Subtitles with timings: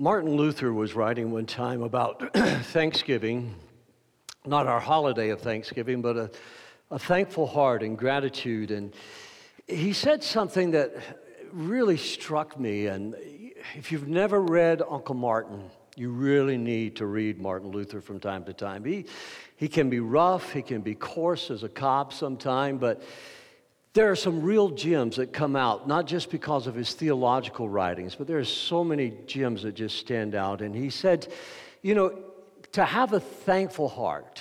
[0.00, 3.54] Martin Luther was writing one time about Thanksgiving,
[4.46, 6.30] not our holiday of Thanksgiving, but a,
[6.90, 8.70] a thankful heart and gratitude.
[8.70, 8.94] And
[9.68, 10.94] he said something that
[11.52, 12.86] really struck me.
[12.86, 13.14] And
[13.74, 15.64] if you've never read Uncle Martin,
[15.96, 18.86] you really need to read Martin Luther from time to time.
[18.86, 19.04] He,
[19.56, 23.02] he can be rough, he can be coarse as a cop sometime, but
[23.92, 28.14] there are some real gems that come out, not just because of his theological writings,
[28.14, 30.62] but there are so many gems that just stand out.
[30.62, 31.32] And he said,
[31.82, 32.16] you know,
[32.72, 34.40] to have a thankful heart,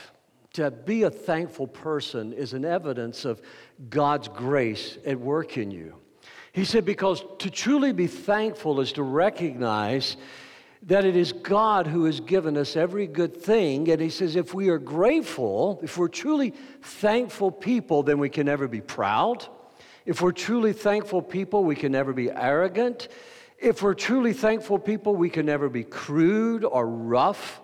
[0.53, 3.41] to be a thankful person is an evidence of
[3.89, 5.95] God's grace at work in you.
[6.51, 10.17] He said, because to truly be thankful is to recognize
[10.83, 13.89] that it is God who has given us every good thing.
[13.89, 18.45] And he says, if we are grateful, if we're truly thankful people, then we can
[18.45, 19.45] never be proud.
[20.05, 23.09] If we're truly thankful people, we can never be arrogant.
[23.57, 27.59] If we're truly thankful people, we can never be crude or rough.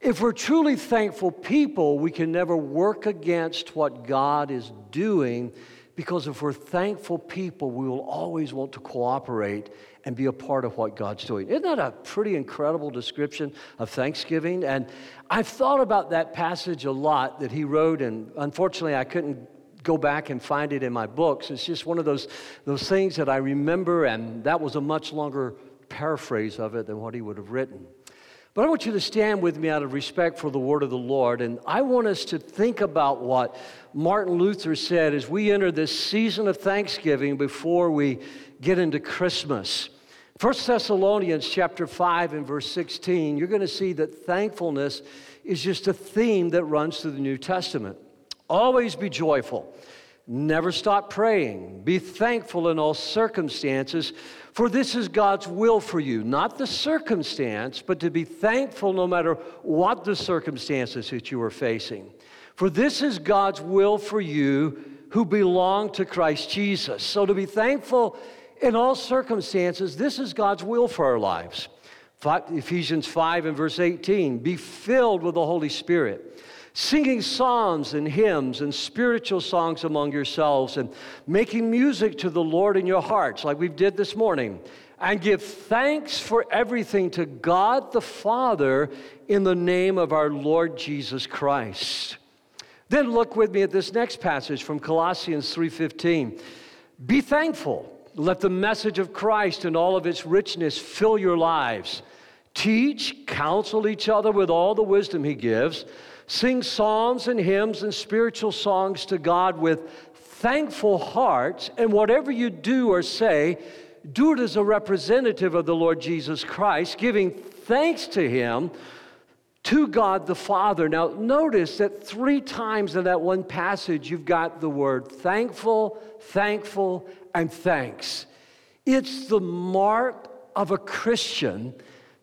[0.00, 5.52] If we're truly thankful people, we can never work against what God is doing
[5.96, 9.70] because if we're thankful people, we will always want to cooperate
[10.06, 11.48] and be a part of what God's doing.
[11.48, 14.62] Isn't that a pretty incredible description of Thanksgiving?
[14.62, 14.86] And
[15.28, 19.48] I've thought about that passage a lot that he wrote, and unfortunately, I couldn't
[19.82, 21.50] go back and find it in my books.
[21.50, 22.28] It's just one of those,
[22.64, 25.54] those things that I remember, and that was a much longer
[25.88, 27.84] paraphrase of it than what he would have written.
[28.54, 30.88] But I want you to stand with me out of respect for the word of
[30.88, 31.42] the Lord.
[31.42, 33.54] And I want us to think about what
[33.92, 38.20] Martin Luther said as we enter this season of Thanksgiving before we
[38.62, 39.90] get into Christmas.
[40.38, 45.00] 1 Thessalonians chapter 5 and verse 16, you're going to see that thankfulness
[45.44, 47.96] is just a theme that runs through the New Testament.
[48.46, 49.72] Always be joyful.
[50.26, 51.84] Never stop praying.
[51.84, 54.12] Be thankful in all circumstances,
[54.52, 56.22] for this is God's will for you.
[56.22, 61.50] Not the circumstance, but to be thankful no matter what the circumstances that you are
[61.50, 62.10] facing.
[62.56, 67.02] For this is God's will for you who belong to Christ Jesus.
[67.02, 68.18] So to be thankful
[68.60, 71.68] in all circumstances, this is God's will for our lives.
[72.24, 78.62] Ephesians 5 and verse 18 be filled with the Holy Spirit, singing psalms and hymns
[78.62, 80.92] and spiritual songs among yourselves, and
[81.26, 84.60] making music to the Lord in your hearts, like we did this morning.
[84.98, 88.88] And give thanks for everything to God the Father
[89.28, 92.16] in the name of our Lord Jesus Christ.
[92.88, 96.40] Then look with me at this next passage from Colossians 3:15.
[97.04, 102.02] Be thankful let the message of Christ and all of its richness fill your lives.
[102.54, 105.84] Teach, counsel each other with all the wisdom He gives.
[106.26, 111.70] Sing psalms and hymns and spiritual songs to God with thankful hearts.
[111.76, 113.58] And whatever you do or say,
[114.12, 118.70] do it as a representative of the Lord Jesus Christ, giving thanks to Him
[119.64, 120.88] to God the Father.
[120.88, 127.08] Now, notice that three times in that one passage, you've got the word thankful, thankful,
[127.34, 128.26] and thanks.
[128.84, 131.74] It's the mark of a Christian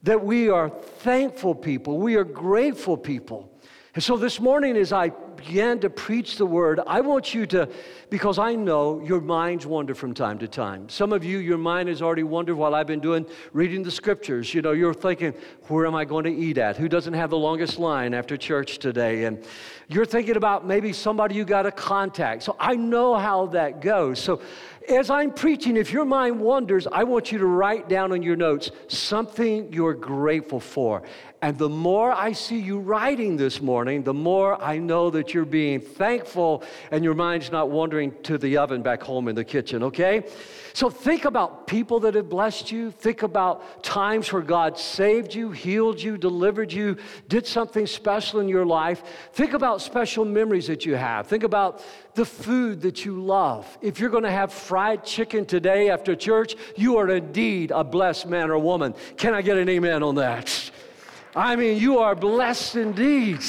[0.03, 3.50] that we are thankful people, we are grateful people.
[3.96, 5.12] And so this morning, as I
[5.46, 7.68] began to preach the word, I want you to,
[8.09, 10.88] because I know your minds wander from time to time.
[10.88, 14.53] Some of you, your mind has already wandered while I've been doing, reading the scriptures.
[14.53, 15.34] You know, you're thinking,
[15.68, 16.78] where am I going to eat at?
[16.78, 19.26] Who doesn't have the longest line after church today?
[19.26, 19.44] And
[19.90, 22.44] you're thinking about maybe somebody you got to contact.
[22.44, 24.20] So I know how that goes.
[24.20, 24.42] So
[24.90, 28.36] as I'm preaching, if your mind wanders, I want you to write down on your
[28.36, 31.04] notes something you're grateful for.
[31.42, 35.44] And the more I see you writing this morning, the more I know that you're
[35.44, 39.84] being thankful and your mind's not wandering to the oven back home in the kitchen,
[39.84, 40.24] okay?
[40.72, 42.92] So think about people that have blessed you.
[42.92, 48.48] Think about times where God saved you, healed you, delivered you, did something special in
[48.48, 49.04] your life.
[49.34, 51.28] Think about special memories that you have.
[51.28, 51.84] Think about
[52.16, 53.78] the food that you love.
[53.81, 58.28] If you're going to have fried chicken today after church, you are indeed a blessed
[58.28, 58.94] man or woman.
[59.18, 60.72] Can I get an amen on that?
[61.35, 63.41] I mean, you are blessed indeed.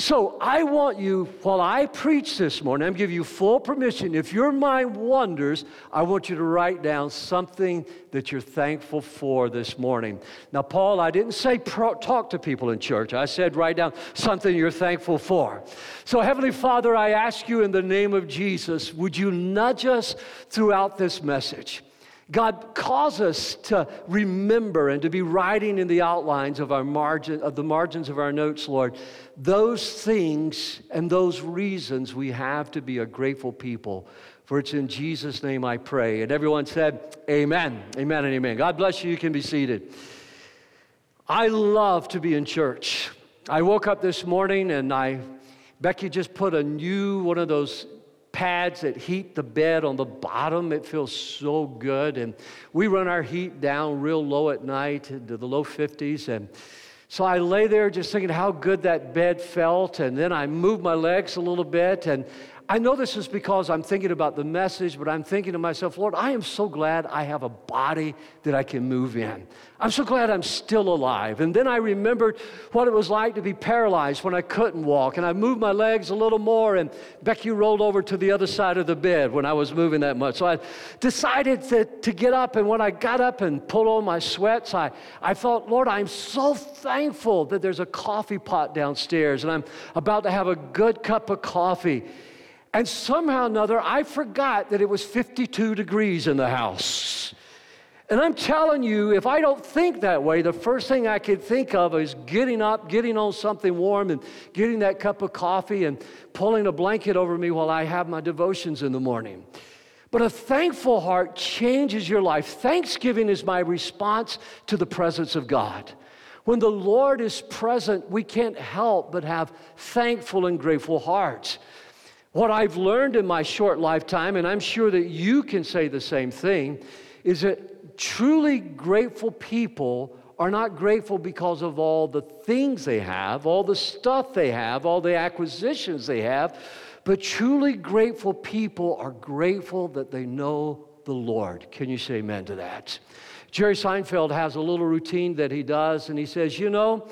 [0.00, 4.14] So I want you, while I preach this morning, I'm giving you full permission.
[4.14, 9.50] If your mind wanders, I want you to write down something that you're thankful for
[9.50, 10.18] this morning.
[10.52, 13.12] Now, Paul, I didn't say pro- talk to people in church.
[13.12, 15.62] I said write down something you're thankful for.
[16.06, 20.16] So, Heavenly Father, I ask you in the name of Jesus, would you nudge us
[20.48, 21.82] throughout this message?
[22.30, 27.42] God, cause us to remember and to be writing in the outlines of our margin,
[27.42, 28.96] of the margins of our notes, Lord,
[29.36, 34.06] those things and those reasons we have to be a grateful people.
[34.44, 36.22] For it's in Jesus' name I pray.
[36.22, 37.82] And everyone said, Amen.
[37.96, 38.56] Amen and amen.
[38.56, 39.10] God bless you.
[39.10, 39.92] You can be seated.
[41.28, 43.10] I love to be in church.
[43.48, 45.20] I woke up this morning and I,
[45.80, 47.86] Becky just put a new one of those
[48.32, 50.72] pads that heat the bed on the bottom.
[50.72, 52.18] It feels so good.
[52.18, 52.34] And
[52.72, 56.28] we run our heat down real low at night to the low 50s.
[56.28, 56.48] And
[57.08, 60.00] so I lay there just thinking how good that bed felt.
[60.00, 62.06] And then I moved my legs a little bit.
[62.06, 62.24] And
[62.70, 65.98] I know this is because I'm thinking about the message, but I'm thinking to myself,
[65.98, 68.14] Lord, I am so glad I have a body
[68.44, 69.44] that I can move in.
[69.80, 71.40] I'm so glad I'm still alive.
[71.40, 72.38] And then I remembered
[72.70, 75.16] what it was like to be paralyzed when I couldn't walk.
[75.16, 76.92] And I moved my legs a little more, and
[77.24, 80.16] Becky rolled over to the other side of the bed when I was moving that
[80.16, 80.36] much.
[80.36, 80.60] So I
[81.00, 82.54] decided to, to get up.
[82.54, 86.06] And when I got up and pulled on my sweats, I, I thought, Lord, I'm
[86.06, 89.64] so thankful that there's a coffee pot downstairs, and I'm
[89.96, 92.04] about to have a good cup of coffee.
[92.72, 97.34] And somehow or another, I forgot that it was 52 degrees in the house.
[98.08, 101.42] And I'm telling you, if I don't think that way, the first thing I could
[101.42, 104.20] think of is getting up, getting on something warm, and
[104.52, 108.20] getting that cup of coffee and pulling a blanket over me while I have my
[108.20, 109.44] devotions in the morning.
[110.10, 112.46] But a thankful heart changes your life.
[112.46, 115.92] Thanksgiving is my response to the presence of God.
[116.44, 121.58] When the Lord is present, we can't help but have thankful and grateful hearts.
[122.32, 126.00] What I've learned in my short lifetime, and I'm sure that you can say the
[126.00, 126.82] same thing,
[127.24, 133.46] is that truly grateful people are not grateful because of all the things they have,
[133.46, 136.58] all the stuff they have, all the acquisitions they have,
[137.04, 141.66] but truly grateful people are grateful that they know the Lord.
[141.70, 142.98] Can you say amen to that?
[143.50, 147.08] Jerry Seinfeld has a little routine that he does, and he says, You know,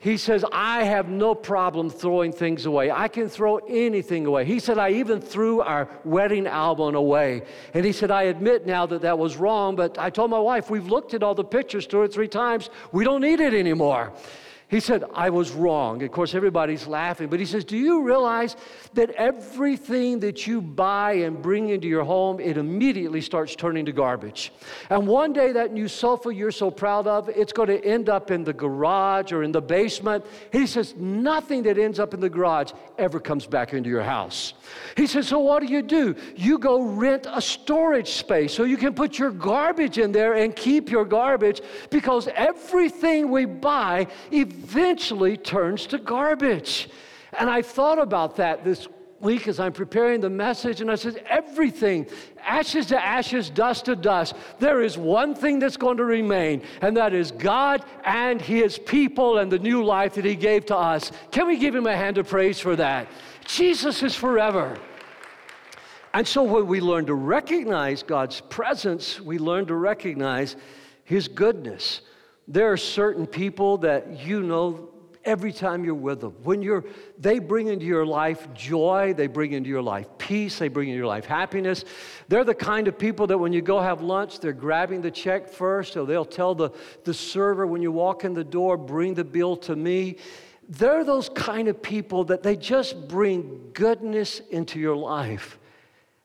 [0.00, 2.88] he says, I have no problem throwing things away.
[2.88, 4.44] I can throw anything away.
[4.44, 7.42] He said, I even threw our wedding album away.
[7.74, 10.70] And he said, I admit now that that was wrong, but I told my wife,
[10.70, 12.70] we've looked at all the pictures two or three times.
[12.92, 14.12] We don't need it anymore.
[14.68, 16.02] He said, I was wrong.
[16.02, 18.54] Of course, everybody's laughing, but he says, Do you realize
[18.92, 23.92] that everything that you buy and bring into your home, it immediately starts turning to
[23.92, 24.52] garbage?
[24.90, 28.30] And one day, that new sofa you're so proud of, it's going to end up
[28.30, 30.26] in the garage or in the basement.
[30.52, 34.52] He says, Nothing that ends up in the garage ever comes back into your house.
[34.98, 36.14] He says, So what do you do?
[36.36, 40.54] You go rent a storage space so you can put your garbage in there and
[40.54, 44.08] keep your garbage because everything we buy,
[45.44, 46.88] turns to garbage.
[47.38, 48.88] And I thought about that this
[49.20, 52.06] week as I'm preparing the message, and I said, everything,
[52.40, 56.96] ashes to ashes, dust to dust, there is one thing that's going to remain, and
[56.96, 61.10] that is God and His people and the new life that He gave to us.
[61.30, 63.08] Can we give Him a hand of praise for that?
[63.44, 64.78] Jesus is forever.
[66.14, 70.56] And so when we learn to recognize God's presence, we learn to recognize
[71.04, 72.02] His goodness.
[72.48, 74.88] There are certain people that you know
[75.22, 76.34] every time you're with them.
[76.42, 76.84] When you're,
[77.18, 80.96] they bring into your life joy, they bring into your life peace, they bring into
[80.96, 81.84] your life happiness.
[82.28, 85.50] They're the kind of people that when you go have lunch, they're grabbing the check
[85.50, 86.70] first, or they'll tell the,
[87.04, 90.16] the server when you walk in the door, bring the bill to me.
[90.66, 95.58] They're those kind of people that they just bring goodness into your life.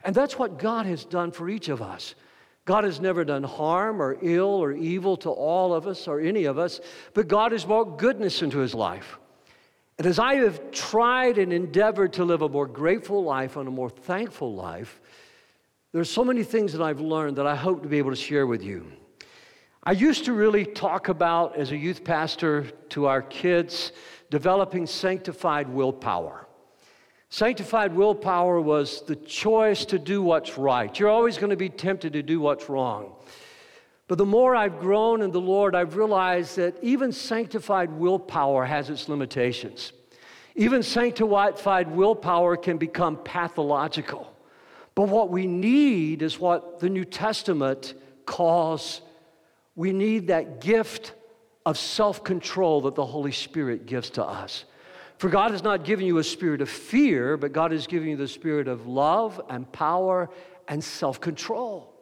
[0.05, 2.15] And that's what God has done for each of us.
[2.65, 6.45] God has never done harm or ill or evil to all of us or any
[6.45, 6.79] of us,
[7.13, 9.19] but God has brought goodness into his life.
[9.97, 13.71] And as I have tried and endeavored to live a more grateful life and a
[13.71, 15.01] more thankful life,
[15.91, 18.47] there's so many things that I've learned that I hope to be able to share
[18.47, 18.91] with you.
[19.83, 23.91] I used to really talk about, as a youth pastor, to our kids,
[24.31, 26.47] developing sanctified willpower.
[27.33, 30.99] Sanctified willpower was the choice to do what's right.
[30.99, 33.11] You're always going to be tempted to do what's wrong.
[34.07, 38.91] But the more I've grown in the Lord, I've realized that even sanctified willpower has
[38.91, 39.93] its limitations.
[40.53, 44.31] Even sanctified willpower can become pathological.
[44.93, 47.95] But what we need is what the New Testament
[48.27, 49.01] calls
[49.75, 51.13] we need that gift
[51.65, 54.65] of self control that the Holy Spirit gives to us.
[55.17, 58.17] For God has not given you a spirit of fear, but God has given you
[58.17, 60.29] the spirit of love and power
[60.67, 61.93] and self control.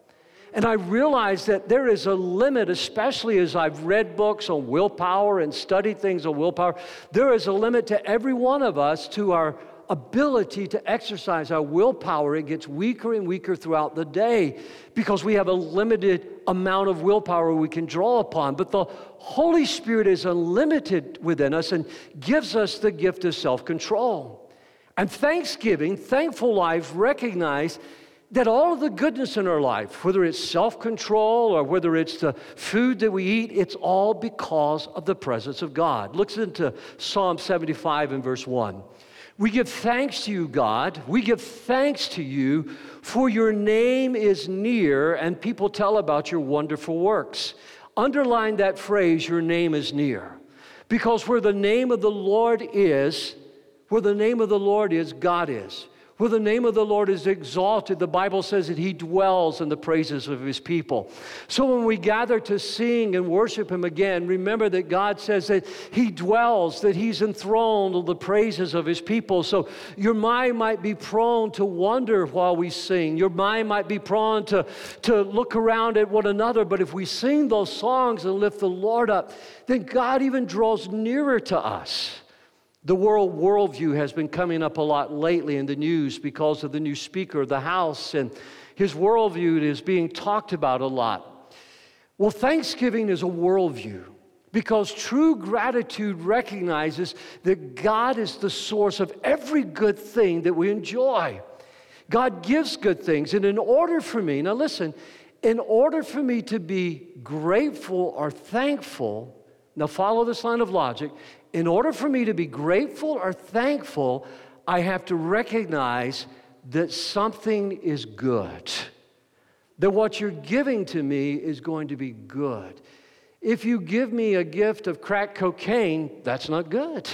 [0.54, 5.40] And I realize that there is a limit, especially as I've read books on willpower
[5.40, 6.76] and studied things on willpower.
[7.12, 9.56] There is a limit to every one of us to our
[9.92, 12.38] ability to exercise our willpower.
[12.38, 14.58] It gets weaker and weaker throughout the day
[14.96, 18.56] because we have a limited amount of willpower we can draw upon.
[18.56, 21.86] But the Holy Spirit is unlimited within us and
[22.22, 24.50] gives us the gift of self control.
[24.96, 27.78] And thanksgiving, thankful life, recognize
[28.32, 32.18] that all of the goodness in our life, whether it's self control or whether it's
[32.18, 36.16] the food that we eat, it's all because of the presence of God.
[36.16, 38.82] Listen into Psalm 75 and verse 1.
[39.42, 41.02] We give thanks to you, God.
[41.08, 46.42] We give thanks to you, for your name is near, and people tell about your
[46.42, 47.56] wonderful works.
[47.98, 50.38] Underline that phrase, your name is near.
[50.90, 53.36] Because where the name of the Lord is,
[53.90, 55.88] where the name of the Lord is, God is.
[56.22, 59.70] Where the name of the Lord is exalted, the Bible says that He dwells in
[59.70, 61.10] the praises of His people.
[61.48, 65.66] So when we gather to sing and worship Him again, remember that God says that
[65.90, 69.42] He dwells, that He's enthroned on the praises of His people.
[69.42, 73.18] So your mind might be prone to wonder while we sing.
[73.18, 74.68] Your mind might be prone to,
[75.02, 76.66] to look around at one another.
[76.66, 79.32] But if we sing those songs and lift the Lord up,
[79.66, 82.21] then God even draws nearer to us.
[82.84, 86.72] The world worldview has been coming up a lot lately in the news because of
[86.72, 88.32] the new Speaker of the House, and
[88.74, 91.54] his worldview is being talked about a lot.
[92.18, 94.06] Well, Thanksgiving is a worldview
[94.52, 100.72] because true gratitude recognizes that God is the source of every good thing that we
[100.72, 101.40] enjoy.
[102.10, 104.94] God gives good things, and in order for me, now listen,
[105.44, 109.41] in order for me to be grateful or thankful,
[109.82, 111.12] now follow this line of logic,
[111.54, 114.28] in order for me to be grateful or thankful,
[114.68, 116.28] I have to recognize
[116.70, 118.72] that something is good.
[119.80, 122.80] That what you're giving to me is going to be good.
[123.42, 127.10] If you give me a gift of crack cocaine, that's not good.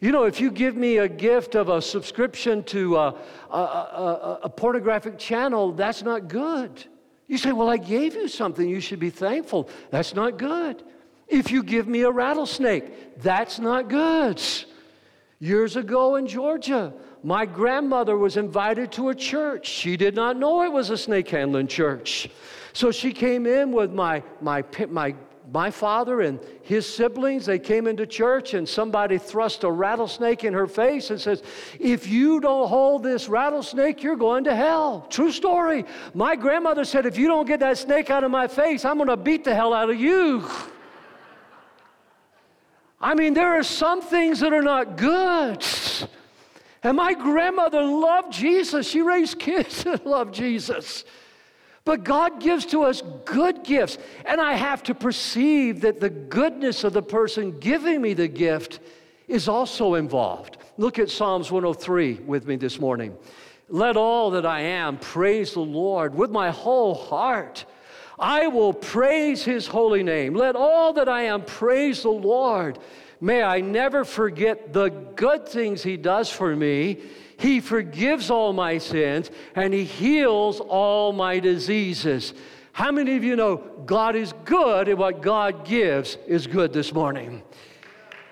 [0.00, 3.14] You know, if you give me a gift of a subscription to a,
[3.50, 6.82] a, a, a, pornographic channel, that's not good.
[7.26, 9.68] You say, Well, I gave you something, you should be thankful.
[9.90, 10.82] That's not good.
[11.28, 14.42] If you give me a rattlesnake, that's not good.
[15.40, 16.92] Years ago in Georgia,
[17.22, 19.68] my grandmother was invited to a church.
[19.68, 22.28] She did not know it was a snake handling church.
[22.72, 25.14] So she came in with my, my, my,
[25.52, 27.46] my father and his siblings.
[27.46, 31.42] They came into church, and somebody thrust a rattlesnake in her face and says,
[31.78, 35.06] If you don't hold this rattlesnake, you're going to hell.
[35.08, 35.84] True story.
[36.14, 39.08] My grandmother said, If you don't get that snake out of my face, I'm going
[39.08, 40.48] to beat the hell out of you.
[43.00, 45.64] I mean, there are some things that are not good.
[46.82, 48.88] And my grandmother loved Jesus.
[48.88, 51.04] She raised kids that loved Jesus.
[51.84, 53.98] But God gives to us good gifts.
[54.26, 58.80] And I have to perceive that the goodness of the person giving me the gift
[59.26, 60.58] is also involved.
[60.76, 63.16] Look at Psalms 103 with me this morning.
[63.68, 67.64] Let all that I am praise the Lord with my whole heart.
[68.18, 70.34] I will praise his holy name.
[70.34, 72.78] Let all that I am praise the Lord.
[73.20, 76.98] May I never forget the good things he does for me.
[77.38, 82.34] He forgives all my sins and he heals all my diseases.
[82.72, 83.56] How many of you know
[83.86, 87.42] God is good and what God gives is good this morning?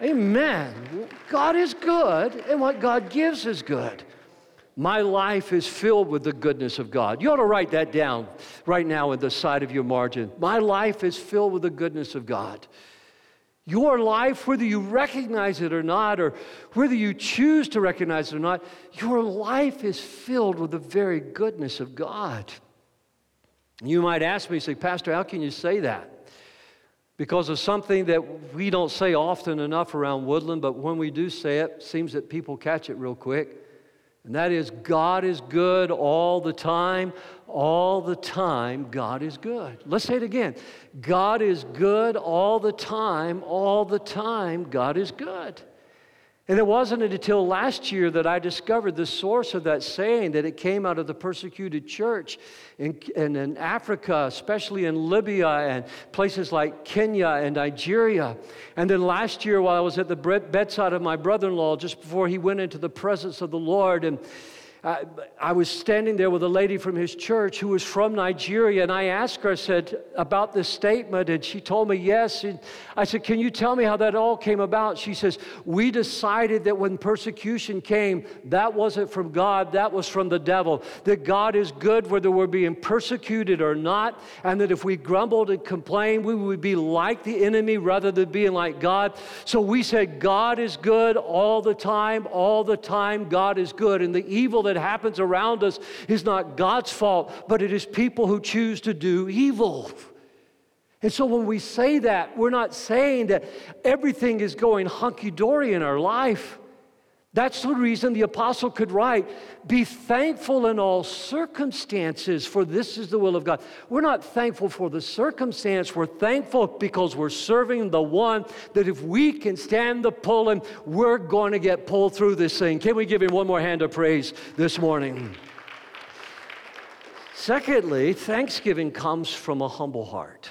[0.02, 1.08] Amen.
[1.30, 4.04] God is good and what God gives is good.
[4.78, 7.22] My life is filled with the goodness of God.
[7.22, 8.28] You ought to write that down
[8.66, 10.30] right now in the side of your margin.
[10.38, 12.66] My life is filled with the goodness of God.
[13.64, 16.34] Your life, whether you recognize it or not, or
[16.74, 21.20] whether you choose to recognize it or not, your life is filled with the very
[21.20, 22.52] goodness of God.
[23.82, 26.28] You might ask me, say, Pastor, how can you say that?
[27.16, 31.30] Because of something that we don't say often enough around Woodland, but when we do
[31.30, 33.65] say it, it seems that people catch it real quick.
[34.26, 37.12] And that is, God is good all the time.
[37.46, 39.78] All the time, God is good.
[39.86, 40.56] Let's say it again.
[41.00, 43.42] God is good all the time.
[43.44, 45.62] All the time, God is good.
[46.48, 50.44] And it wasn't until last year that I discovered the source of that saying, that
[50.44, 52.38] it came out of the persecuted church
[52.78, 58.36] in, in, in, Africa, especially in Libya and places like Kenya and Nigeria.
[58.76, 61.74] And then last year, while I was at the bedside of my brother in law,
[61.74, 64.16] just before he went into the presence of the Lord, and
[65.40, 68.92] I, was standing there with a lady from his church who was from Nigeria, and
[68.92, 72.44] I asked her, I said, about this statement, and she told me yes.
[72.44, 72.60] And
[72.96, 74.96] I said, Can you tell me how that all came about?
[74.96, 80.28] She says, We decided that when persecution came, that wasn't from God, that was from
[80.28, 80.84] the devil.
[81.02, 85.50] That God is good whether we're being persecuted or not, and that if we grumbled
[85.50, 89.18] and complained, we would be like the enemy rather than being like God.
[89.46, 94.00] So we said, God is good all the time, all the time, God is good.
[94.00, 97.84] And the evil that that happens around us is not God's fault, but it is
[97.84, 99.90] people who choose to do evil.
[101.02, 103.44] And so when we say that, we're not saying that
[103.84, 106.58] everything is going hunky dory in our life.
[107.36, 109.28] That's the reason the apostle could write,
[109.68, 113.60] Be thankful in all circumstances, for this is the will of God.
[113.90, 119.02] We're not thankful for the circumstance, we're thankful because we're serving the one that if
[119.02, 122.78] we can stand the pulling, we're going to get pulled through this thing.
[122.78, 125.36] Can we give him one more hand of praise this morning?
[127.34, 130.48] Secondly, thanksgiving comes from a humble heart.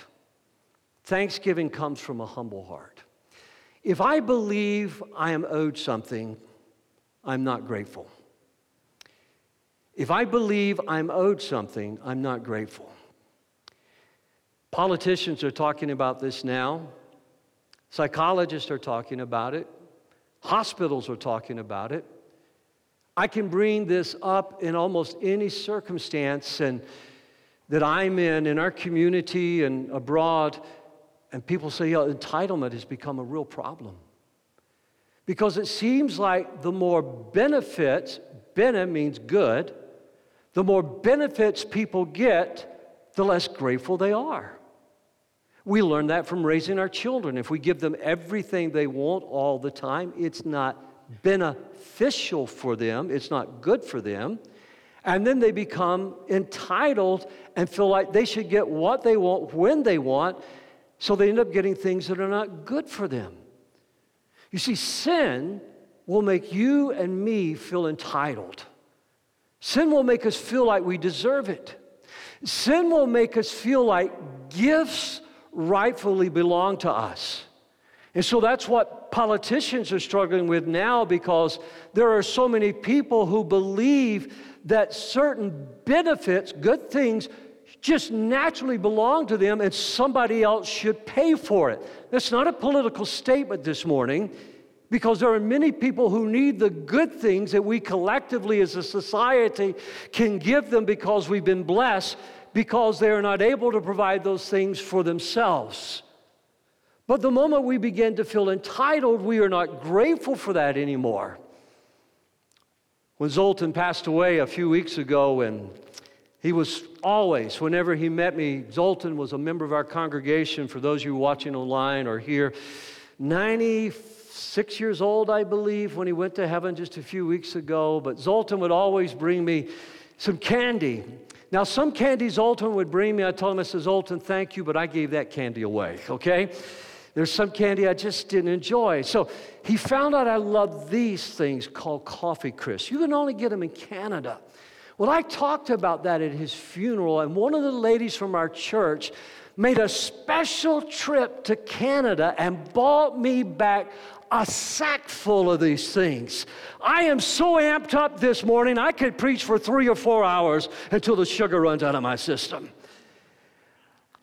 [1.05, 3.01] Thanksgiving comes from a humble heart.
[3.83, 6.37] If I believe I am owed something,
[7.25, 8.07] I'm not grateful.
[9.95, 12.91] If I believe I'm owed something, I'm not grateful.
[14.71, 16.87] Politicians are talking about this now.
[17.89, 19.67] Psychologists are talking about it.
[20.41, 22.05] Hospitals are talking about it.
[23.17, 26.81] I can bring this up in almost any circumstance and
[27.69, 30.59] that I'm in, in our community and abroad,
[31.31, 33.95] and people say, yeah, entitlement has become a real problem.
[35.25, 38.19] Because it seems like the more benefits,
[38.53, 39.73] bene means good,
[40.53, 44.57] the more benefits people get, the less grateful they are.
[45.65, 47.37] We learn that from raising our children.
[47.37, 50.83] If we give them everything they want all the time, it's not
[51.23, 54.39] beneficial for them, it's not good for them.
[55.03, 59.83] And then they become entitled and feel like they should get what they want when
[59.83, 60.37] they want,
[60.99, 63.37] so they end up getting things that are not good for them.
[64.51, 65.61] You see, sin
[66.05, 68.63] will make you and me feel entitled.
[69.59, 71.79] Sin will make us feel like we deserve it.
[72.43, 75.21] Sin will make us feel like gifts
[75.51, 77.43] rightfully belong to us.
[78.13, 81.59] And so that's what politicians are struggling with now because
[81.93, 87.27] there are so many people who believe that certain benefits, good things,
[87.85, 91.79] just naturally belong to them and somebody else should pay for it.
[92.09, 94.31] That's not a political statement this morning
[94.89, 98.81] because there are many people who need the good things that we collectively as a
[98.81, 99.75] society
[100.11, 102.17] can give them because we've been blessed
[102.53, 106.01] because they are not able to provide those things for themselves.
[107.05, 111.37] But the moment we begin to feel entitled, we are not grateful for that anymore.
[113.17, 115.69] When Zoltan passed away a few weeks ago, and
[116.45, 120.79] he was always, whenever he met me, Zoltan was a member of our congregation, for
[120.79, 122.53] those of you watching online or here,
[123.17, 127.99] 96 years old, I believe, when he went to heaven just a few weeks ago.
[127.99, 129.69] But Zoltan would always bring me
[130.19, 131.03] some candy.
[131.51, 134.63] Now, some candy Zoltan would bring me, I told him, I said, Zoltan, thank you,
[134.63, 136.51] but I gave that candy away, okay?
[137.15, 139.01] There's some candy I just didn't enjoy.
[139.01, 139.31] So
[139.63, 142.91] he found out I love these things called coffee crisps.
[142.91, 144.37] You can only get them in Canada.
[144.97, 148.47] Well, I talked about that at his funeral, and one of the ladies from our
[148.47, 149.11] church
[149.57, 153.91] made a special trip to Canada and bought me back
[154.31, 156.45] a sack full of these things.
[156.81, 160.69] I am so amped up this morning, I could preach for three or four hours
[160.91, 162.69] until the sugar runs out of my system.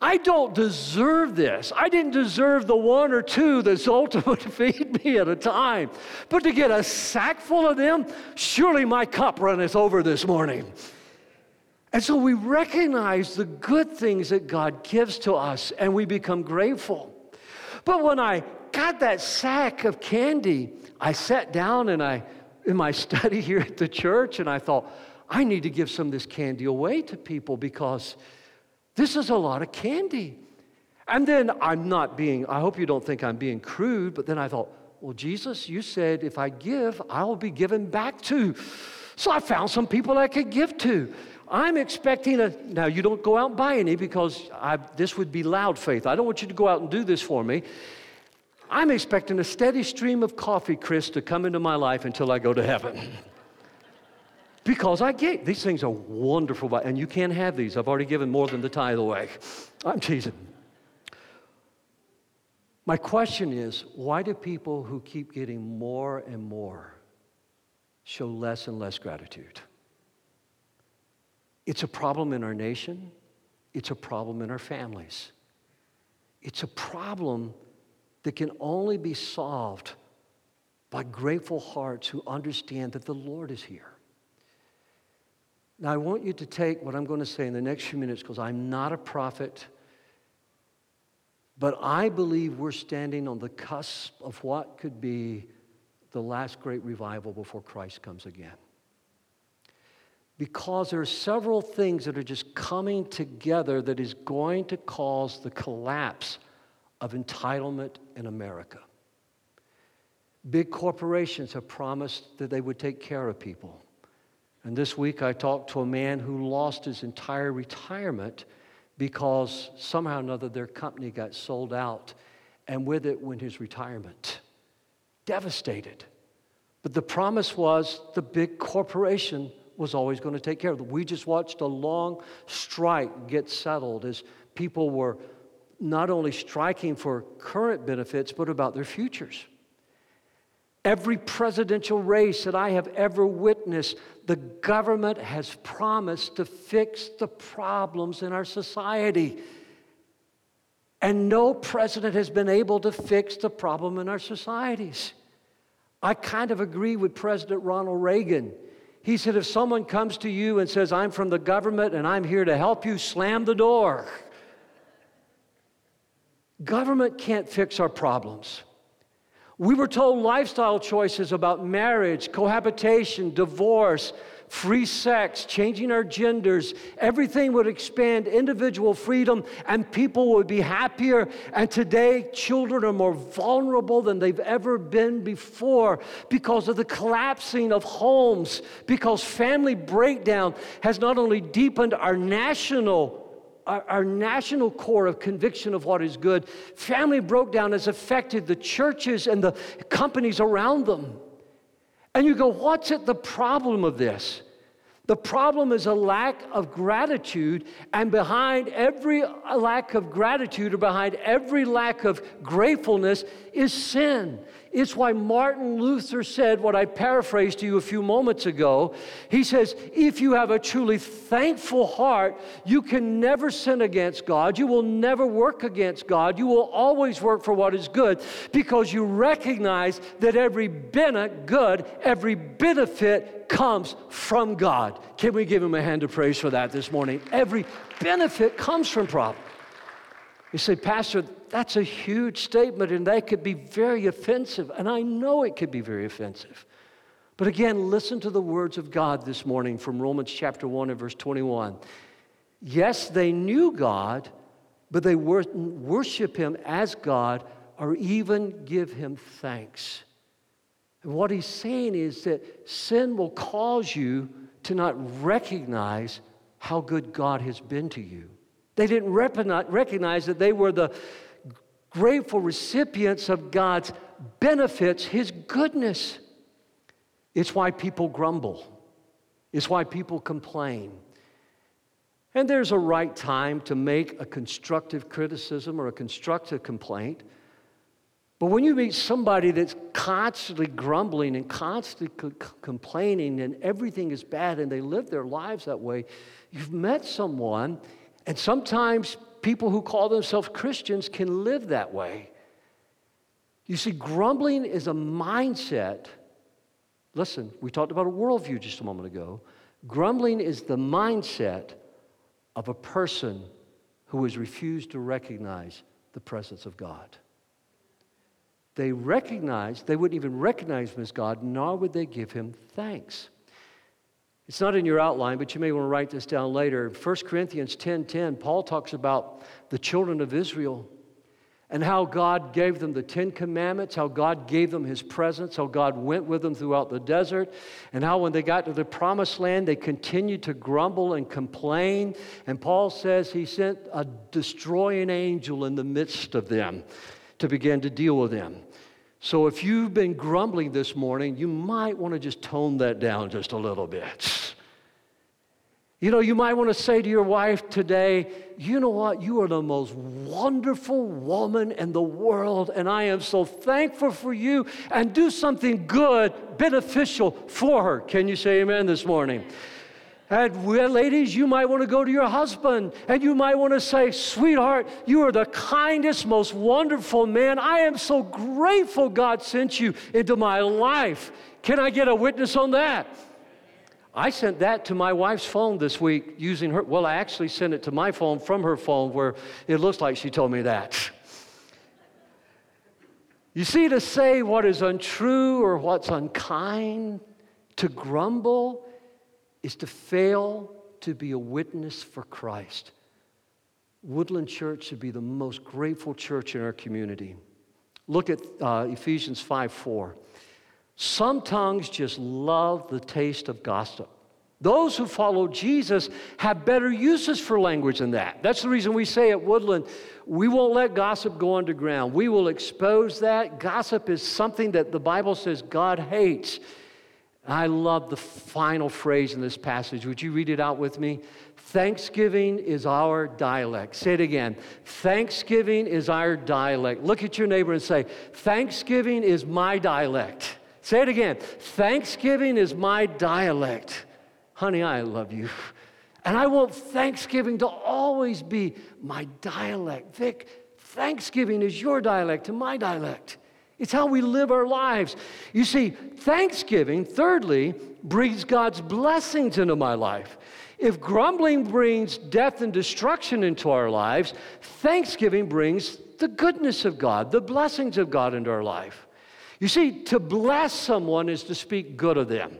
[0.03, 1.71] I don't deserve this.
[1.73, 5.91] I didn't deserve the one or two that Zoltan would feed me at a time.
[6.27, 10.69] But to get a sack full of them, surely my cup runneth over this morning.
[11.93, 16.41] And so we recognize the good things that God gives to us and we become
[16.41, 17.15] grateful.
[17.85, 22.23] But when I got that sack of candy, I sat down and I,
[22.65, 24.85] in my study here at the church, and I thought,
[25.29, 28.17] I need to give some of this candy away to people because
[28.95, 30.37] this is a lot of candy.
[31.07, 34.37] And then I'm not being, I hope you don't think I'm being crude, but then
[34.37, 34.69] I thought,
[35.01, 38.55] well, Jesus, you said if I give, I'll be given back to.
[39.15, 41.13] So I found some people I could give to.
[41.49, 45.31] I'm expecting a, now you don't go out and buy any because I, this would
[45.31, 46.07] be loud faith.
[46.07, 47.63] I don't want you to go out and do this for me.
[48.71, 52.39] I'm expecting a steady stream of coffee crisps, to come into my life until I
[52.39, 53.11] go to heaven.
[54.63, 57.75] Because I get these things are wonderful, and you can't have these.
[57.75, 59.27] I've already given more than the tithe away.
[59.85, 60.33] I'm teasing.
[62.85, 66.93] My question is why do people who keep getting more and more
[68.03, 69.59] show less and less gratitude?
[71.65, 73.11] It's a problem in our nation,
[73.73, 75.31] it's a problem in our families.
[76.41, 77.53] It's a problem
[78.23, 79.93] that can only be solved
[80.89, 83.92] by grateful hearts who understand that the Lord is here.
[85.79, 87.99] Now, I want you to take what I'm going to say in the next few
[87.99, 89.65] minutes because I'm not a prophet,
[91.57, 95.47] but I believe we're standing on the cusp of what could be
[96.11, 98.53] the last great revival before Christ comes again.
[100.37, 105.39] Because there are several things that are just coming together that is going to cause
[105.41, 106.39] the collapse
[107.01, 108.79] of entitlement in America.
[110.49, 113.82] Big corporations have promised that they would take care of people.
[114.63, 118.45] And this week I talked to a man who lost his entire retirement
[118.97, 122.13] because somehow or another their company got sold out,
[122.67, 124.39] and with it went his retirement.
[125.25, 126.05] Devastated.
[126.83, 130.89] But the promise was the big corporation was always going to take care of them.
[130.89, 134.23] We just watched a long strike get settled as
[134.53, 135.17] people were
[135.79, 139.45] not only striking for current benefits, but about their futures.
[140.85, 147.27] Every presidential race that I have ever witnessed, the government has promised to fix the
[147.27, 149.39] problems in our society.
[151.01, 155.13] And no president has been able to fix the problem in our societies.
[156.01, 158.53] I kind of agree with President Ronald Reagan.
[159.03, 162.23] He said, if someone comes to you and says, I'm from the government and I'm
[162.25, 164.05] here to help you, slam the door.
[166.63, 168.63] Government can't fix our problems.
[169.63, 174.11] We were told lifestyle choices about marriage, cohabitation, divorce,
[174.49, 181.29] free sex, changing our genders, everything would expand individual freedom and people would be happier.
[181.53, 187.71] And today, children are more vulnerable than they've ever been before because of the collapsing
[187.71, 193.22] of homes, because family breakdown has not only deepened our national
[193.65, 198.55] our, our, national core of conviction of what is good, family breakdown has affected the
[198.55, 199.51] churches and the
[199.89, 201.19] companies around them.
[202.15, 204.41] And you go, what's it the problem of this?
[205.05, 209.23] The problem is a lack of gratitude, and behind every
[209.53, 214.39] lack of gratitude or behind every lack of gratefulness is sin.
[214.73, 218.95] It's why Martin Luther said what I paraphrased to you a few moments ago.
[219.29, 224.57] He says, If you have a truly thankful heart, you can never sin against God.
[224.57, 226.39] You will never work against God.
[226.39, 228.19] You will always work for what is good
[228.51, 234.99] because you recognize that every benefit, good, every benefit comes from God.
[235.17, 237.21] Can we give him a hand of praise for that this morning?
[237.31, 237.65] Every
[237.99, 239.35] benefit comes from God.
[240.51, 244.71] You say, Pastor, that's a huge statement, and that could be very offensive.
[244.75, 246.65] And I know it could be very offensive.
[247.37, 250.99] But again, listen to the words of God this morning from Romans chapter 1 and
[250.99, 251.75] verse 21.
[252.59, 254.29] Yes, they knew God,
[254.89, 257.43] but they worship Him as God
[257.77, 260.05] or even give Him thanks.
[261.03, 264.27] And what He's saying is that sin will cause you
[264.63, 266.19] to not recognize
[266.57, 268.27] how good God has been to you.
[268.75, 270.91] They didn't recognize that they were the
[271.93, 273.93] grateful recipients of God's
[274.39, 276.19] benefits, His goodness.
[277.35, 278.81] It's why people grumble,
[279.51, 280.91] it's why people complain.
[282.35, 287.21] And there's a right time to make a constructive criticism or a constructive complaint.
[288.39, 294.59] But when you meet somebody that's constantly grumbling and constantly complaining and everything is bad
[294.59, 296.05] and they live their lives that way,
[296.51, 297.79] you've met someone
[298.25, 302.29] and sometimes people who call themselves Christians can live that way.
[303.67, 306.07] You see, grumbling is a mindset.
[307.13, 309.41] Listen, we talked about a worldview just a moment ago.
[309.85, 311.71] Grumbling is the mindset
[312.55, 313.43] of a person
[314.05, 317.17] who has refused to recognize the presence of God.
[318.75, 323.29] They recognize, they wouldn't even recognize him as God, nor would they give him thanks.
[324.47, 326.89] It's not in your outline, but you may want to write this down later.
[326.89, 330.89] 1 Corinthians 10:10, 10, 10, Paul talks about the children of Israel
[331.69, 335.65] and how God gave them the Ten Commandments, how God gave them His presence, how
[335.65, 337.51] God went with them throughout the desert,
[337.93, 342.13] and how when they got to the promised land, they continued to grumble and complain.
[342.45, 346.83] And Paul says He sent a destroying angel in the midst of them
[347.39, 348.57] to begin to deal with them.
[349.23, 353.29] So if you've been grumbling this morning, you might want to just tone that down
[353.29, 354.53] just a little bit.
[356.01, 359.21] You know, you might want to say to your wife today, you know what?
[359.21, 364.33] You are the most wonderful woman in the world, and I am so thankful for
[364.33, 367.99] you, and do something good, beneficial for her.
[368.01, 369.45] Can you say amen this morning?
[370.33, 373.79] And ladies, you might want to go to your husband and you might want to
[373.79, 377.59] say, Sweetheart, you are the kindest, most wonderful man.
[377.59, 381.31] I am so grateful God sent you into my life.
[381.61, 383.05] Can I get a witness on that?
[384.15, 386.81] I sent that to my wife's phone this week using her.
[386.81, 389.35] Well, I actually sent it to my phone from her phone where
[389.67, 391.11] it looks like she told me that.
[393.53, 397.19] You see, to say what is untrue or what's unkind,
[397.75, 398.83] to grumble,
[399.63, 400.71] is to fail
[401.01, 402.91] to be a witness for Christ.
[404.03, 407.35] Woodland Church should be the most grateful church in our community.
[408.07, 410.15] Look at uh, Ephesians 5 4.
[410.95, 414.09] Some tongues just love the taste of gossip.
[414.61, 418.41] Those who follow Jesus have better uses for language than that.
[418.41, 419.85] That's the reason we say at Woodland,
[420.25, 422.13] we won't let gossip go underground.
[422.13, 423.59] We will expose that.
[423.59, 426.61] Gossip is something that the Bible says God hates.
[427.45, 430.05] I love the final phrase in this passage.
[430.05, 431.19] Would you read it out with me?
[431.57, 433.95] Thanksgiving is our dialect.
[433.95, 434.55] Say it again.
[434.85, 437.03] Thanksgiving is our dialect.
[437.03, 438.03] Look at your neighbor and say,
[438.33, 440.57] Thanksgiving is my dialect.
[440.81, 441.37] Say it again.
[441.37, 444.05] Thanksgiving is my dialect.
[444.53, 445.49] Honey, I love you.
[446.25, 450.15] And I want Thanksgiving to always be my dialect.
[450.15, 453.37] Vic, Thanksgiving is your dialect to my dialect.
[453.79, 455.15] It's how we live our lives.
[455.51, 460.37] You see, Thanksgiving, thirdly, brings God's blessings into my life.
[460.77, 467.31] If grumbling brings death and destruction into our lives, Thanksgiving brings the goodness of God,
[467.31, 469.07] the blessings of God into our life.
[469.59, 472.57] You see, to bless someone is to speak good of them.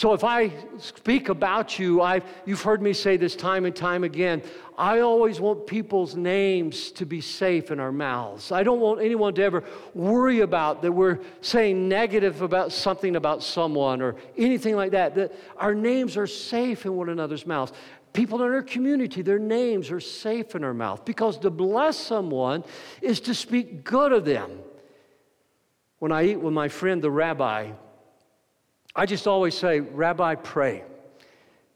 [0.00, 4.02] So if I speak about you, I've, you've heard me say this time and time
[4.02, 4.42] again.
[4.78, 8.50] I always want people's names to be safe in our mouths.
[8.50, 13.42] I don't want anyone to ever worry about that we're saying negative about something about
[13.42, 15.16] someone or anything like that.
[15.16, 17.74] That our names are safe in one another's mouths.
[18.14, 22.64] People in our community, their names are safe in our mouth because to bless someone
[23.02, 24.60] is to speak good of them.
[25.98, 27.72] When I eat with my friend the rabbi,
[28.94, 30.84] I just always say, Rabbi, pray.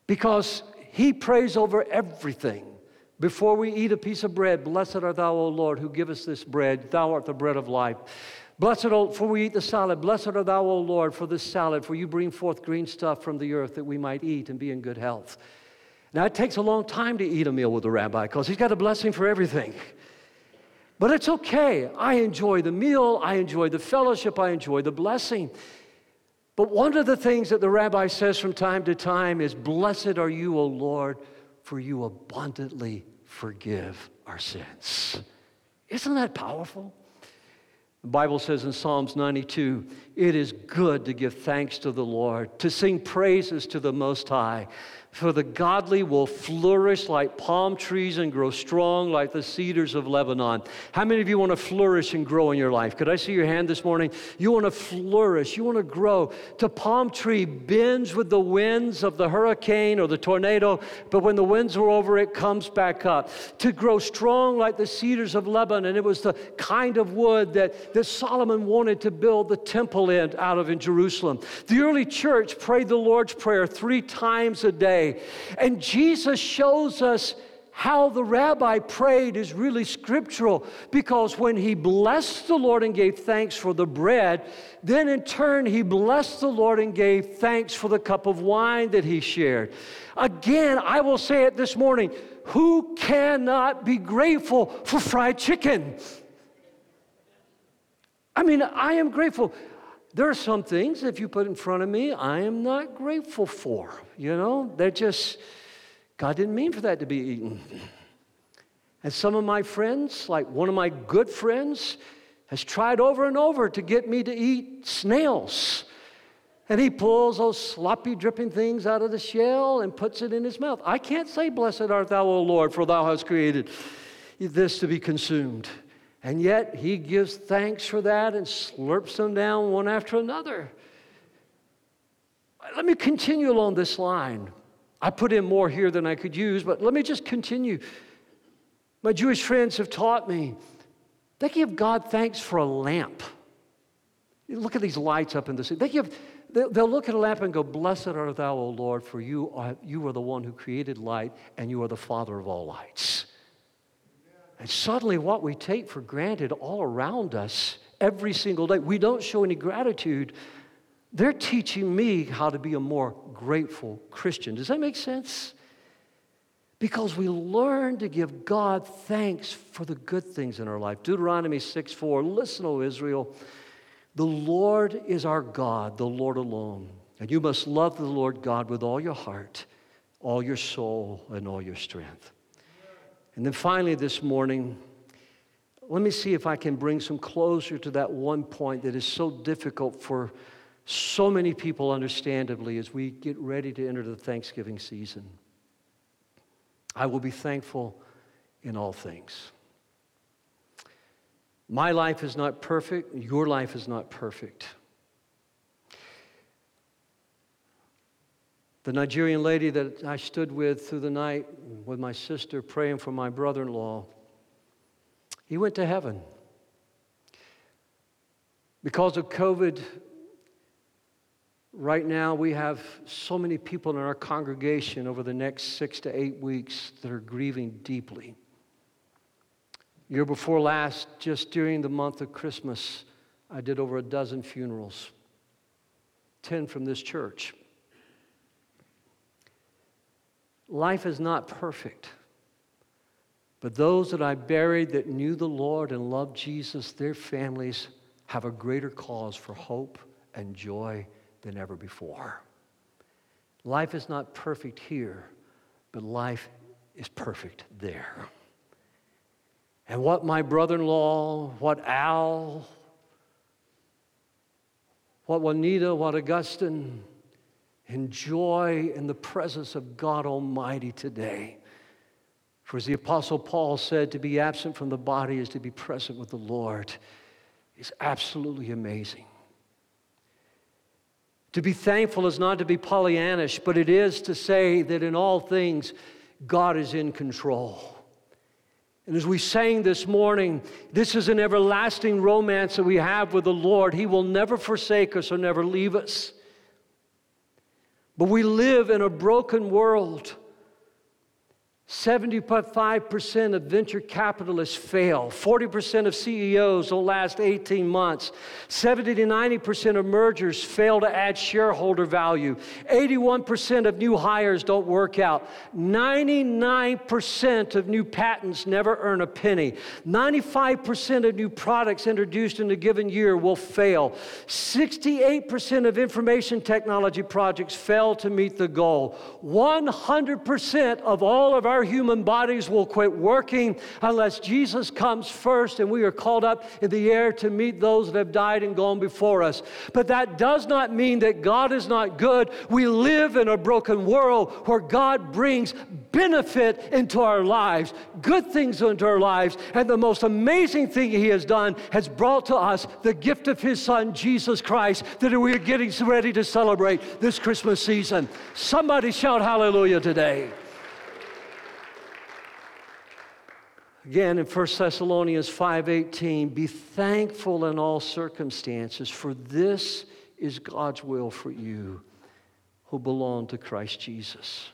[0.06, 2.66] Because he prays over everything.
[3.20, 6.44] Before we eat a piece of bread, blessed art thou, O Lord, who givest this
[6.44, 6.90] bread.
[6.90, 7.96] Thou art the bread of life.
[8.58, 10.00] Blessed, O, for we eat the salad.
[10.00, 13.38] Blessed art thou, O Lord, for this salad, for you bring forth green stuff from
[13.38, 15.38] the earth that we might eat and be in good health.
[16.12, 18.56] Now, it takes a long time to eat a meal with a rabbi because he's
[18.56, 19.74] got a blessing for everything.
[21.00, 21.90] But it's okay.
[21.98, 25.50] I enjoy the meal, I enjoy the fellowship, I enjoy the blessing.
[26.56, 30.18] But one of the things that the rabbi says from time to time is, Blessed
[30.18, 31.18] are you, O Lord,
[31.62, 35.20] for you abundantly forgive our sins.
[35.88, 36.94] Isn't that powerful?
[38.02, 42.58] The Bible says in Psalms 92 it is good to give thanks to the Lord,
[42.58, 44.68] to sing praises to the Most High,
[45.14, 50.08] for the godly will flourish like palm trees and grow strong like the cedars of
[50.08, 50.60] Lebanon.
[50.90, 52.96] How many of you want to flourish and grow in your life?
[52.96, 54.10] Could I see your hand this morning?
[54.38, 56.32] You want to flourish, you want to grow.
[56.58, 61.36] To palm tree bends with the winds of the hurricane or the tornado, but when
[61.36, 63.30] the winds are over, it comes back up.
[63.58, 65.84] To grow strong like the cedars of Lebanon.
[65.84, 70.10] And it was the kind of wood that, that Solomon wanted to build the temple
[70.10, 71.38] in out of in Jerusalem.
[71.68, 75.03] The early church prayed the Lord's Prayer three times a day
[75.58, 77.34] And Jesus shows us
[77.76, 83.18] how the rabbi prayed is really scriptural because when he blessed the Lord and gave
[83.18, 84.42] thanks for the bread,
[84.84, 88.92] then in turn he blessed the Lord and gave thanks for the cup of wine
[88.92, 89.72] that he shared.
[90.16, 92.12] Again, I will say it this morning
[92.44, 95.96] who cannot be grateful for fried chicken?
[98.36, 99.52] I mean, I am grateful.
[100.14, 103.46] There are some things, if you put in front of me, I am not grateful
[103.46, 104.00] for.
[104.16, 105.38] You know, they're just,
[106.16, 107.60] God didn't mean for that to be eaten.
[109.02, 111.98] And some of my friends, like one of my good friends,
[112.46, 115.84] has tried over and over to get me to eat snails.
[116.68, 120.44] And he pulls those sloppy, dripping things out of the shell and puts it in
[120.44, 120.80] his mouth.
[120.84, 123.68] I can't say, Blessed art thou, O Lord, for thou hast created
[124.38, 125.68] this to be consumed.
[126.24, 130.72] And yet he gives thanks for that and slurps them down one after another.
[132.74, 134.50] Let me continue along this line.
[135.02, 137.78] I put in more here than I could use, but let me just continue.
[139.02, 140.54] My Jewish friends have taught me
[141.40, 143.22] they give God thanks for a lamp.
[144.48, 145.78] look at these lights up in the city.
[145.78, 146.16] They give,
[146.50, 149.76] they'll look at a lamp and go, Blessed art thou, O Lord, for you are,
[149.82, 153.26] you are the one who created light and you are the Father of all lights.
[154.64, 159.22] And suddenly, what we take for granted all around us every single day, we don't
[159.22, 160.32] show any gratitude.
[161.12, 164.54] They're teaching me how to be a more grateful Christian.
[164.54, 165.52] Does that make sense?
[166.78, 171.02] Because we learn to give God thanks for the good things in our life.
[171.02, 173.36] Deuteronomy 6 4, listen, O Israel,
[174.14, 176.88] the Lord is our God, the Lord alone.
[177.20, 179.66] And you must love the Lord God with all your heart,
[180.20, 182.30] all your soul, and all your strength.
[183.36, 184.78] And then finally, this morning,
[185.82, 189.04] let me see if I can bring some closure to that one point that is
[189.04, 190.32] so difficult for
[190.86, 195.24] so many people, understandably, as we get ready to enter the Thanksgiving season.
[196.94, 198.00] I will be thankful
[198.62, 199.52] in all things.
[201.68, 204.68] My life is not perfect, your life is not perfect.
[208.84, 211.46] The Nigerian lady that I stood with through the night
[211.86, 214.04] with my sister praying for my brother in law,
[215.46, 216.20] he went to heaven.
[218.82, 219.80] Because of COVID,
[221.72, 226.14] right now we have so many people in our congregation over the next six to
[226.14, 228.34] eight weeks that are grieving deeply.
[230.10, 233.06] Year before last, just during the month of Christmas,
[233.50, 235.10] I did over a dozen funerals,
[236.42, 237.54] 10 from this church.
[240.68, 242.08] Life is not perfect.
[243.60, 247.88] But those that I buried that knew the Lord and loved Jesus, their families
[248.26, 249.98] have a greater cause for hope
[250.34, 251.06] and joy
[251.42, 252.42] than ever before.
[253.64, 255.24] Life is not perfect here,
[255.92, 256.48] but life
[256.94, 258.28] is perfect there.
[259.88, 262.66] And what my brother in law, what Al,
[265.26, 267.02] what Juanita, what Augustine
[267.88, 271.58] enjoy in the presence of God Almighty today.
[272.62, 275.70] For as the Apostle Paul said, to be absent from the body is to be
[275.70, 276.92] present with the Lord
[277.76, 279.24] is absolutely amazing.
[281.52, 285.14] To be thankful is not to be Pollyannish, but it is to say that in
[285.14, 285.92] all things,
[286.46, 287.96] God is in control.
[289.06, 293.44] And as we sang this morning, this is an everlasting romance that we have with
[293.44, 293.92] the Lord.
[293.92, 296.32] He will never forsake us or never leave us.
[298.16, 300.36] But we live in a broken world.
[301.86, 305.28] 75% of venture capitalists fail.
[305.28, 308.32] 40% of CEOs will last 18 months.
[308.68, 312.56] 70 to 90% of mergers fail to add shareholder value.
[312.90, 315.46] 81% of new hires don't work out.
[315.76, 319.74] 99% of new patents never earn a penny.
[320.08, 324.16] 95% of new products introduced in a given year will fail.
[324.46, 329.18] 68% of information technology projects fail to meet the goal.
[329.44, 335.80] 100% of all of our our human bodies will quit working unless Jesus comes first
[335.80, 338.76] and we are called up in the air to meet those that have died and
[338.76, 339.62] gone before us.
[339.92, 342.50] But that does not mean that God is not good.
[342.70, 345.74] We live in a broken world where God brings
[346.12, 349.56] benefit into our lives, good things into our lives.
[349.74, 353.60] And the most amazing thing He has done has brought to us the gift of
[353.60, 358.28] His Son, Jesus Christ, that we are getting ready to celebrate this Christmas season.
[358.54, 360.50] Somebody shout hallelujah today.
[364.04, 370.04] Again, in 1 Thessalonians 5:18, be thankful in all circumstances, for this
[370.36, 372.02] is God's will for you
[372.86, 374.68] who belong to Christ Jesus.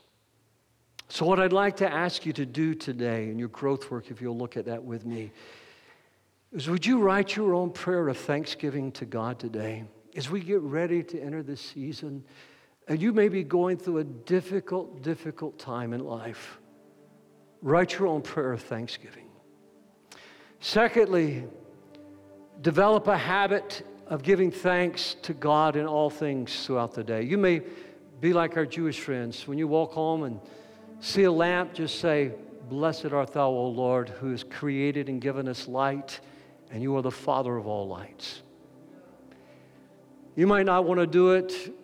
[1.08, 4.20] So, what I'd like to ask you to do today in your growth work, if
[4.20, 5.30] you'll look at that with me,
[6.52, 9.84] is would you write your own prayer of thanksgiving to God today
[10.16, 12.24] as we get ready to enter this season?
[12.88, 16.58] And you may be going through a difficult, difficult time in life.
[17.62, 19.26] Write your own prayer of thanksgiving.
[20.60, 21.44] Secondly,
[22.60, 27.22] develop a habit of giving thanks to God in all things throughout the day.
[27.22, 27.62] You may
[28.20, 29.46] be like our Jewish friends.
[29.46, 30.40] When you walk home and
[31.00, 32.32] see a lamp, just say,
[32.68, 36.20] Blessed art thou, O Lord, who has created and given us light,
[36.70, 38.42] and you are the Father of all lights.
[40.36, 41.74] You might not want to do it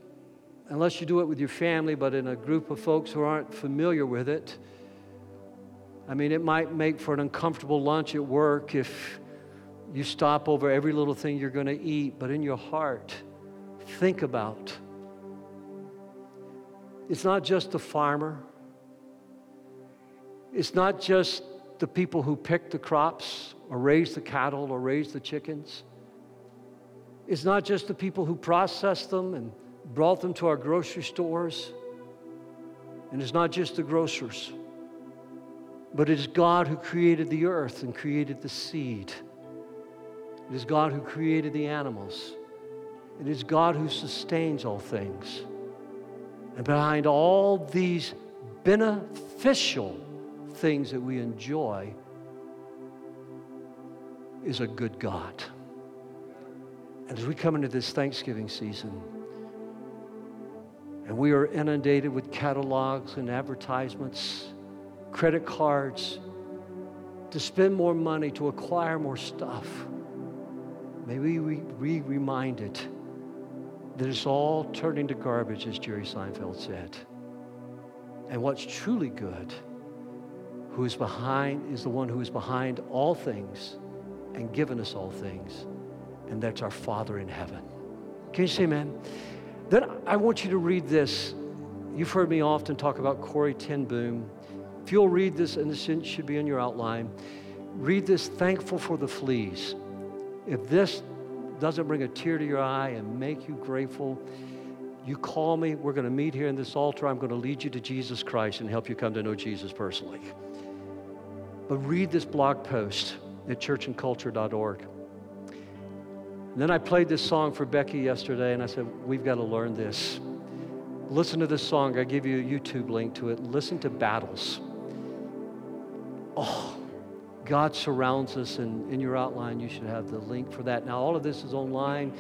[0.69, 3.53] unless you do it with your family, but in a group of folks who aren't
[3.53, 4.59] familiar with it,
[6.09, 9.21] I mean, it might make for an uncomfortable lunch at work if
[9.93, 13.15] you stop over every little thing you're going to eat, but in your heart,
[13.99, 14.77] think about
[17.09, 18.39] it's not just the farmer,
[20.53, 21.45] it's not just
[21.79, 25.85] the people who pick the crops or raise the cattle or raise the chickens.
[27.29, 29.53] It's not just the people who process them and
[29.95, 31.73] brought them to our grocery stores.
[33.13, 34.53] And it's not just the grocers.
[35.97, 39.13] But it is God who created the earth and created the seed.
[40.51, 42.35] It is God who created the animals.
[43.19, 45.41] It is God who sustains all things.
[46.57, 48.13] And behind all these
[48.63, 49.99] beneficial
[50.57, 51.95] things that we enjoy
[54.45, 55.43] is a good God.
[57.09, 59.01] And as we come into this Thanksgiving season,
[61.07, 64.49] and we are inundated with catalogs and advertisements
[65.13, 66.19] credit cards,
[67.31, 69.67] to spend more money, to acquire more stuff.
[71.07, 72.79] May we be reminded
[73.97, 76.97] that it's all turning to garbage, as Jerry Seinfeld said.
[78.29, 79.55] And what's truly good,
[80.71, 83.77] who is behind, is the one who is behind all things
[84.35, 85.67] and given us all things,
[86.29, 87.63] and that's our Father in heaven.
[88.33, 88.99] Can you say amen?
[89.71, 91.35] Then I want you to read this.
[91.95, 94.29] You've heard me often talk about Corrie ten Boom.
[94.87, 97.11] If you'll read this, and this should be in your outline,
[97.75, 99.75] read this thankful for the fleas.
[100.47, 101.03] If this
[101.59, 104.17] doesn't bring a tear to your eye and make you grateful,
[105.05, 105.75] you call me.
[105.75, 107.09] We're going to meet here in this altar.
[107.09, 109.73] I'm going to lead you to Jesus Christ and help you come to know Jesus
[109.73, 110.21] personally.
[111.69, 113.17] But read this blog post
[113.49, 114.87] at churchandculture.org.
[115.49, 119.43] And then I played this song for Becky yesterday, and I said, We've got to
[119.43, 120.21] learn this.
[121.11, 121.99] Listen to this song.
[121.99, 123.41] I give you a YouTube link to it.
[123.41, 124.61] Listen to Battles.
[126.37, 126.77] Oh,
[127.45, 130.85] God surrounds us, and in your outline, you should have the link for that.
[130.85, 132.13] Now, all of this is online.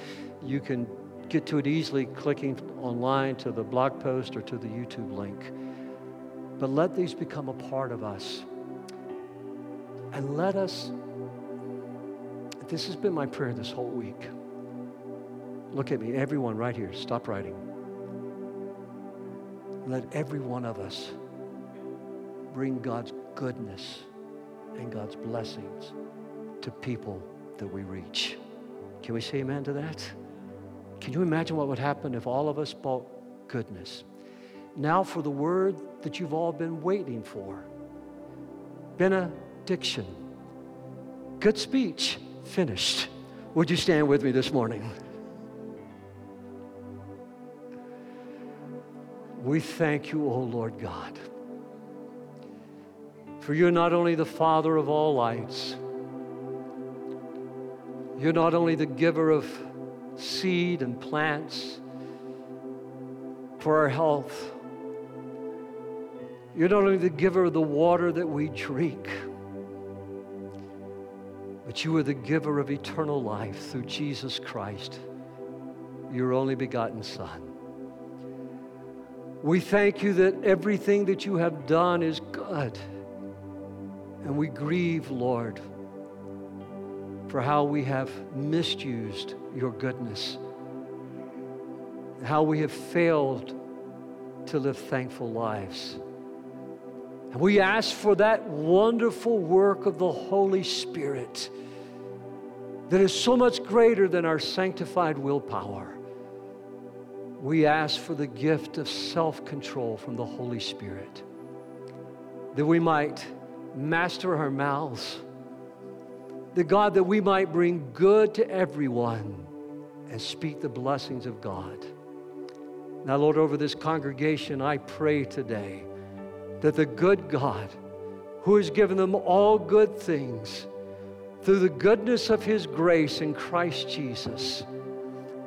[0.44, 0.86] You can
[1.28, 5.52] get to it easily clicking online to the blog post or to the YouTube link.
[6.58, 8.44] But let these become a part of us.
[10.12, 10.90] And let us
[12.68, 14.28] this has been my prayer this whole week.
[15.72, 17.54] Look at me, everyone right here, stop writing.
[19.86, 21.10] Let every one of us
[22.52, 24.00] bring God's goodness
[24.76, 25.92] and God's blessings
[26.62, 27.22] to people
[27.58, 28.36] that we reach.
[29.02, 30.10] Can we say amen to that?
[31.00, 33.08] Can you imagine what would happen if all of us spoke
[33.46, 34.02] goodness?
[34.74, 37.62] Now, for the word that you've all been waiting for
[38.98, 40.06] benediction,
[41.38, 43.08] good speech finished.
[43.54, 44.90] Would you stand with me this morning?
[49.42, 51.18] We thank you, O Lord God,
[53.46, 55.76] for you're not only the Father of all lights,
[58.18, 59.46] you're not only the giver of
[60.16, 61.78] seed and plants
[63.60, 64.52] for our health,
[66.56, 69.08] you're not only the giver of the water that we drink
[71.64, 74.98] but you are the giver of eternal life through Jesus Christ,
[76.12, 77.42] your only begotten Son.
[79.42, 82.76] We thank you that everything that you have done is good.
[84.26, 85.60] And we grieve, Lord,
[87.28, 90.36] for how we have misused your goodness,
[92.24, 93.54] how we have failed
[94.46, 96.00] to live thankful lives.
[97.30, 101.48] And we ask for that wonderful work of the Holy Spirit
[102.88, 105.96] that is so much greater than our sanctified willpower.
[107.40, 111.22] We ask for the gift of self control from the Holy Spirit,
[112.56, 113.24] that we might
[113.76, 115.18] master our mouths,
[116.54, 119.46] The God, that we might bring good to everyone
[120.10, 121.84] and speak the blessings of God.
[123.04, 125.82] Now, Lord, over this congregation, I pray today
[126.60, 127.70] that the good God,
[128.42, 130.66] who has given them all good things,
[131.42, 134.64] through the goodness of his grace in Christ Jesus,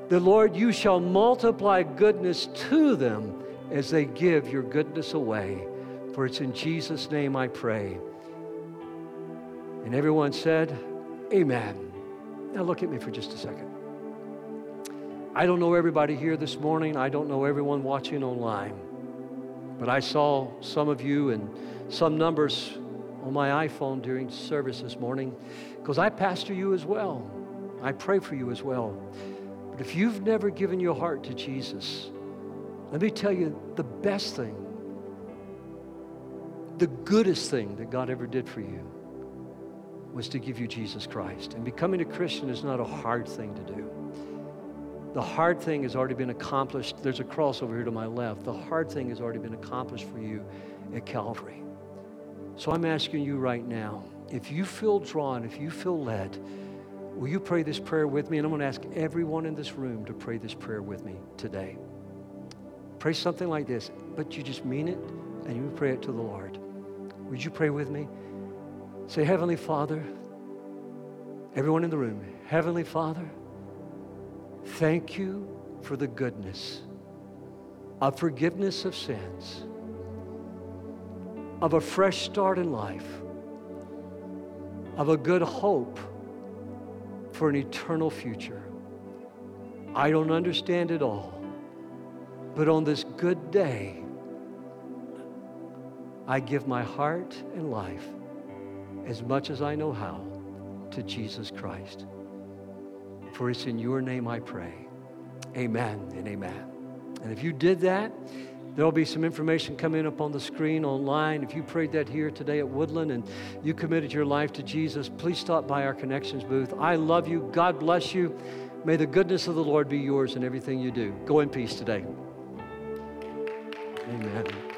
[0.08, 5.68] the Lord, you shall multiply goodness to them as they give your goodness away.
[6.14, 7.98] For it's in Jesus' name I pray.
[9.90, 10.78] And everyone said,
[11.34, 11.92] Amen.
[12.54, 13.68] Now look at me for just a second.
[15.34, 16.96] I don't know everybody here this morning.
[16.96, 18.80] I don't know everyone watching online.
[19.80, 21.50] But I saw some of you and
[21.92, 22.78] some numbers
[23.24, 25.36] on my iPhone during service this morning
[25.78, 27.28] because I pastor you as well.
[27.82, 28.96] I pray for you as well.
[29.72, 32.12] But if you've never given your heart to Jesus,
[32.92, 34.56] let me tell you the best thing,
[36.78, 38.88] the goodest thing that God ever did for you
[40.20, 41.54] was to give you Jesus Christ.
[41.54, 43.90] And becoming a Christian is not a hard thing to do.
[45.14, 47.02] The hard thing has already been accomplished.
[47.02, 48.44] There's a cross over here to my left.
[48.44, 50.44] The hard thing has already been accomplished for you
[50.94, 51.64] at Calvary.
[52.58, 56.38] So I'm asking you right now if you feel drawn, if you feel led,
[57.16, 58.40] will you pray this prayer with me?
[58.40, 61.16] And I'm going to ask everyone in this room to pray this prayer with me
[61.38, 61.78] today.
[63.00, 65.00] Pray something like this, but you just mean it
[65.46, 66.60] and you pray it to the Lord.
[67.30, 68.10] Would you pray with me?
[69.10, 70.04] Say, Heavenly Father,
[71.56, 73.28] everyone in the room, Heavenly Father,
[74.64, 75.50] thank you
[75.82, 76.84] for the goodness
[78.02, 79.64] of forgiveness of sins,
[81.60, 83.08] of a fresh start in life
[84.96, 85.98] of a good hope
[87.32, 88.62] for an eternal future.
[89.96, 91.42] I don't understand it all,
[92.54, 94.04] but on this good day,
[96.28, 98.06] I give my heart and life
[99.06, 100.26] as much as I know how
[100.92, 102.06] to Jesus Christ.
[103.34, 104.74] For it's in your name I pray.
[105.56, 106.66] Amen and amen.
[107.24, 108.12] And if you did that,
[108.76, 111.44] There'll be some information coming up on the screen online.
[111.44, 113.30] If you prayed that here today at Woodland and
[113.62, 116.74] you committed your life to Jesus, please stop by our connections booth.
[116.80, 117.50] I love you.
[117.52, 118.40] God bless you.
[118.86, 121.12] May the goodness of the Lord be yours in everything you do.
[121.26, 122.06] Go in peace today.
[124.08, 124.69] Amen.